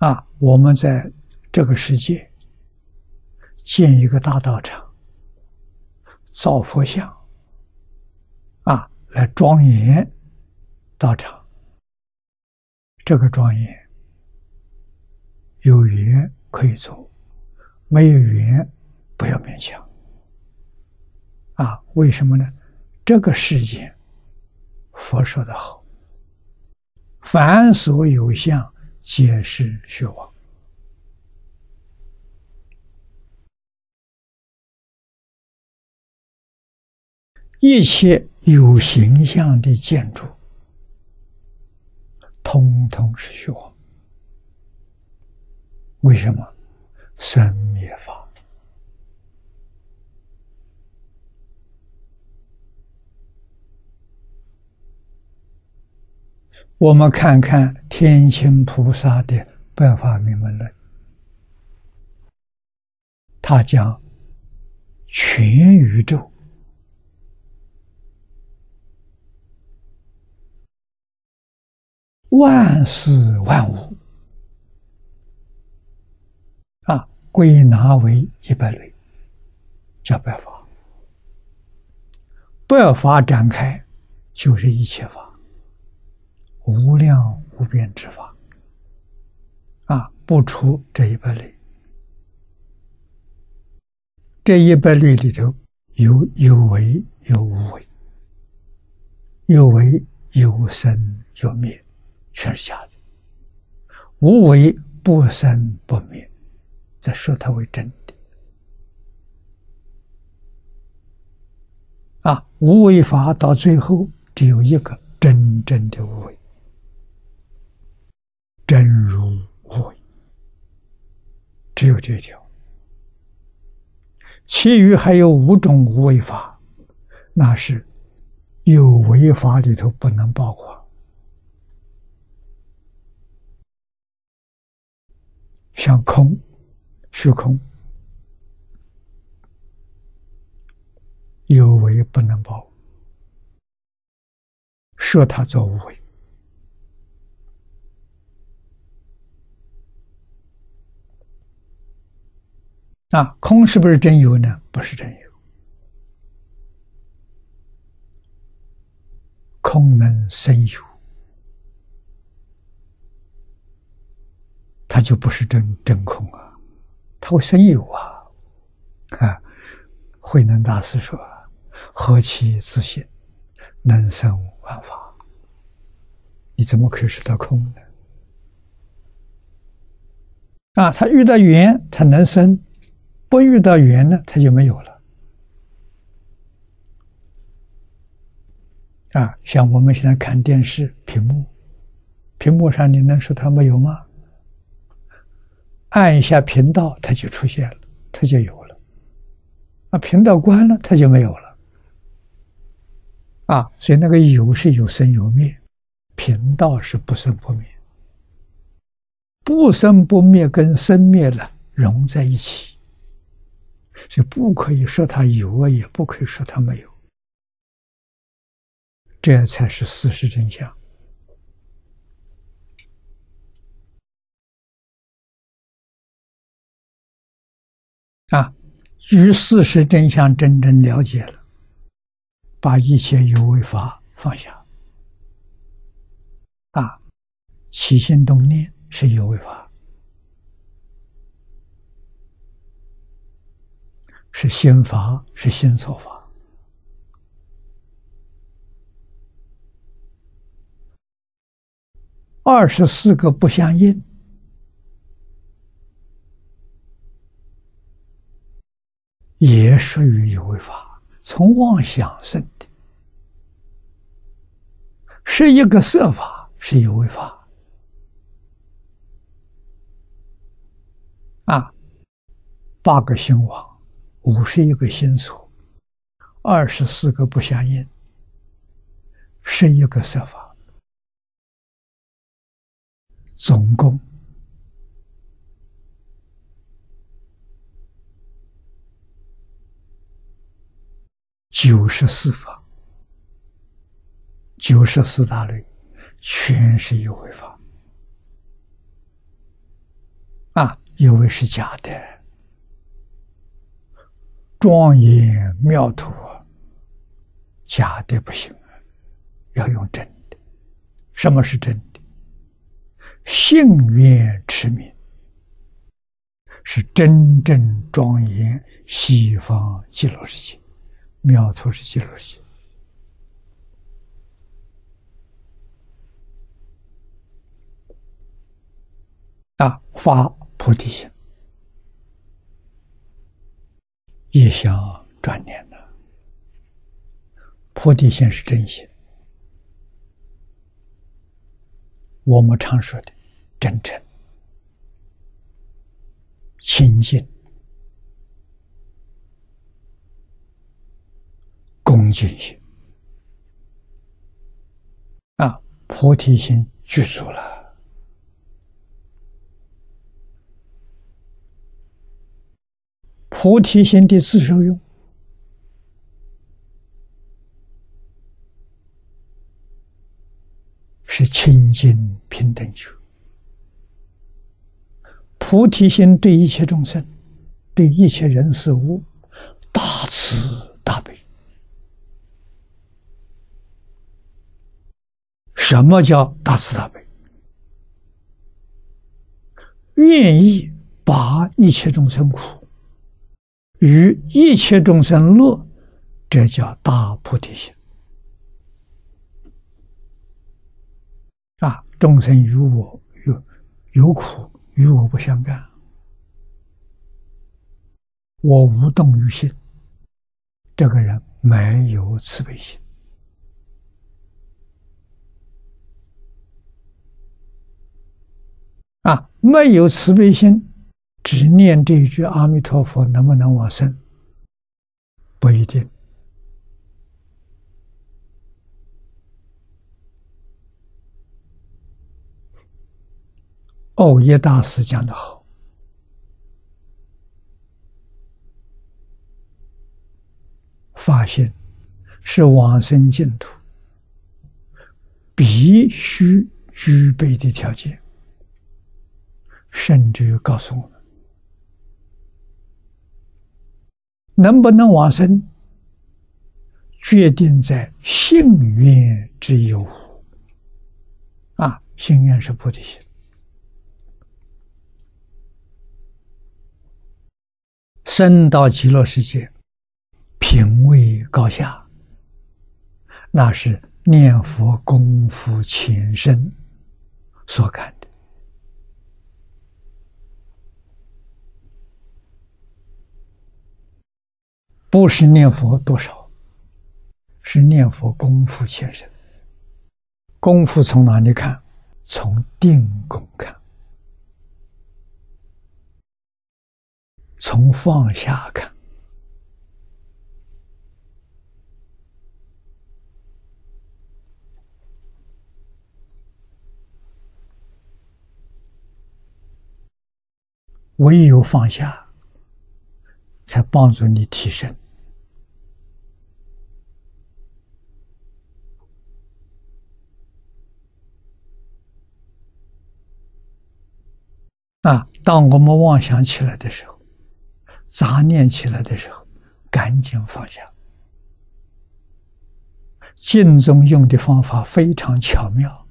[0.00, 1.12] 啊，我们在
[1.52, 2.26] 这个世界
[3.58, 4.82] 建一个大道场，
[6.24, 7.06] 造佛像，
[8.62, 10.10] 啊，来庄严
[10.96, 11.38] 道场。
[13.04, 13.88] 这个庄严
[15.60, 17.10] 有缘可以做，
[17.88, 18.66] 没有缘
[19.18, 19.86] 不要勉强。
[21.56, 22.50] 啊，为什么呢？
[23.04, 23.94] 这个世界，
[24.94, 25.84] 佛说的好。
[27.20, 28.72] 凡所有相，
[29.02, 30.32] 皆是虚妄。
[37.60, 40.26] 一切有形象的建筑，
[42.42, 43.76] 通通是虚妄。
[46.00, 46.54] 为什么？
[47.18, 48.29] 三灭法。
[56.80, 59.36] 我们看看天亲菩萨的
[59.74, 60.70] 《白法明门论》，
[63.42, 64.00] 他讲
[65.06, 66.32] 全宇宙
[72.30, 73.94] 万事万物
[76.84, 78.94] 啊，归纳为一百类，
[80.02, 80.66] 叫白法。
[82.66, 83.84] 白法展开
[84.32, 85.26] 就是一切法。
[86.66, 88.32] 无量无边之法，
[89.86, 91.52] 啊，不出这一百类。
[94.44, 95.52] 这一百类里头
[95.94, 97.88] 有有为有无为，
[99.46, 100.00] 有为
[100.34, 101.84] 有生有灭，
[102.32, 102.92] 全是假的；
[104.20, 104.72] 无为
[105.02, 106.30] 不生不灭，
[107.00, 108.14] 再说它为真的。
[112.20, 116.38] 啊，无为法到最后只有一个真正的无为。
[118.64, 119.19] 真如，
[121.80, 122.38] 只有这条，
[124.44, 126.60] 其余还有五种无为法，
[127.32, 127.88] 那是
[128.64, 130.86] 有为法里头不能包括，
[135.72, 136.38] 像空、
[137.12, 137.58] 虚空，
[141.46, 142.70] 有为不能包，
[144.98, 145.99] 设它做无为。
[153.10, 154.60] 啊，空是不是真有呢？
[154.70, 155.32] 不是真有，
[159.60, 160.80] 空能生有，
[164.86, 166.54] 它就不是真真空啊，
[167.20, 168.22] 它会生有啊。
[169.18, 169.42] 啊，
[170.20, 171.18] 慧能大师说
[171.92, 173.04] ：“何其自信，
[173.82, 175.12] 能生万法。”
[176.54, 177.74] 你怎么可以说它空呢？
[180.74, 182.56] 啊，他遇到缘，他能生。
[183.30, 185.00] 不遇到缘呢，它就没有了。
[189.12, 191.44] 啊，像我们现在看电视屏幕，
[192.38, 194.02] 屏幕上你能说它没有吗？
[195.90, 197.76] 按一下频道，它就出现了，
[198.10, 198.76] 它就有了。
[199.90, 201.56] 啊，频道关了，它就没有了。
[203.46, 205.56] 啊，所以那个有是有生有灭，
[206.16, 207.64] 频道是不生不灭，
[209.44, 212.76] 不生不灭跟生灭了融在一起。
[214.08, 216.90] 就不可以说它有啊，也不可以说它没有，
[219.20, 220.68] 这才是事实真相
[228.28, 228.54] 啊！
[228.98, 231.44] 据事实真相真正了解了，
[232.60, 234.64] 把一切有为法放下
[236.72, 237.00] 啊，
[237.70, 239.59] 起心动念是有为法。
[244.32, 246.16] 是心法，是心所法。
[252.42, 254.02] 二十四个不相应，
[259.38, 262.66] 也属于有为法，从妄想生的。
[265.24, 267.46] 是一个色法，是有为法。
[271.44, 271.72] 啊，
[272.82, 273.69] 八个心王。
[274.22, 275.50] 五十一个心所，
[276.42, 277.88] 二十四个不相应，
[279.42, 280.54] 十一个设法，
[283.36, 283.98] 总共
[291.50, 292.62] 九十四法，
[294.58, 295.66] 九十四大类，
[296.20, 297.56] 全是有为法。
[300.96, 302.19] 以为是假的，
[304.60, 306.12] 庄严妙土，
[307.64, 308.54] 假的不行，
[309.54, 310.36] 要用真的。
[311.14, 312.00] 什么是真的？
[313.24, 314.94] 幸愿持名，
[316.62, 320.60] 是真正庄严西方极乐世界，
[321.22, 322.42] 妙土是极乐世界。
[329.56, 330.28] 啊，发
[330.58, 331.10] 菩提心，
[334.32, 335.76] 一想转念了。
[337.72, 338.88] 菩提心是真心，
[342.24, 343.12] 我们常说的
[343.58, 344.00] 真诚、
[346.60, 347.26] 清净、
[351.82, 352.60] 恭敬心。
[355.36, 357.49] 啊，菩提心具足了。
[363.42, 364.78] 菩提心的自受用
[371.04, 372.90] 是清净平等觉。
[375.38, 377.02] 菩提心对一切众生、
[377.72, 379.02] 对一切人事物
[379.72, 381.18] 大慈大悲。
[385.54, 387.08] 什么叫大慈大悲？
[389.94, 390.70] 愿意
[391.02, 392.59] 把一切众生苦。
[393.80, 395.66] 与一切众生乐，
[396.28, 397.72] 这叫大菩提心。
[401.60, 403.42] 啊，众生与我有
[403.92, 405.62] 有苦，与我不相干，
[408.42, 409.50] 我无动于心。
[410.76, 412.78] 这个人没有慈悲心。
[419.02, 420.69] 啊，没有慈悲心。
[421.22, 423.96] 只念这一句阿弥陀佛，能不能往生？
[425.38, 425.88] 不一定。
[433.96, 435.44] 哦，叶大师讲的好，
[440.94, 441.52] 发现
[442.22, 443.54] 是往生净土
[445.34, 448.00] 必须具备的条件，
[449.70, 450.99] 甚至于告诉我们。
[454.40, 455.42] 能不能往生，
[457.02, 459.86] 决定在幸运之有。
[461.56, 462.98] 啊，信愿是菩提心，
[468.06, 469.52] 生到极乐世界，
[470.38, 471.86] 品位高下，
[473.30, 476.50] 那是念佛功夫前身
[477.46, 477.94] 所感。
[484.90, 486.28] 不是念佛多少，
[487.42, 489.08] 是念佛功夫先生。
[490.40, 491.62] 功夫从哪里看？
[492.04, 493.54] 从定功看，
[497.38, 498.68] 从放下看。
[510.96, 512.08] 唯有放下。
[513.46, 514.72] 才帮助你提升
[524.82, 525.06] 啊！
[525.22, 526.98] 当我们妄想起来的时候，
[527.88, 529.26] 杂念起来的时候，
[529.70, 530.62] 赶紧放下。
[533.14, 535.86] 净宗用的方法非常巧妙，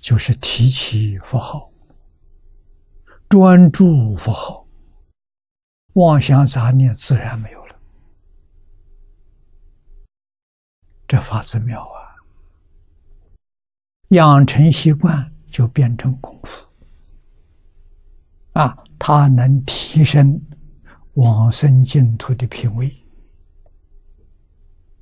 [0.00, 1.70] 就是提起佛号，
[3.28, 4.66] 专注佛号。
[5.94, 7.76] 妄想杂念自然没有了，
[11.06, 12.16] 这法子妙啊！
[14.08, 16.66] 养成习惯就变成功夫
[18.52, 20.40] 啊，它能提升
[21.14, 22.94] 往生净土的品位。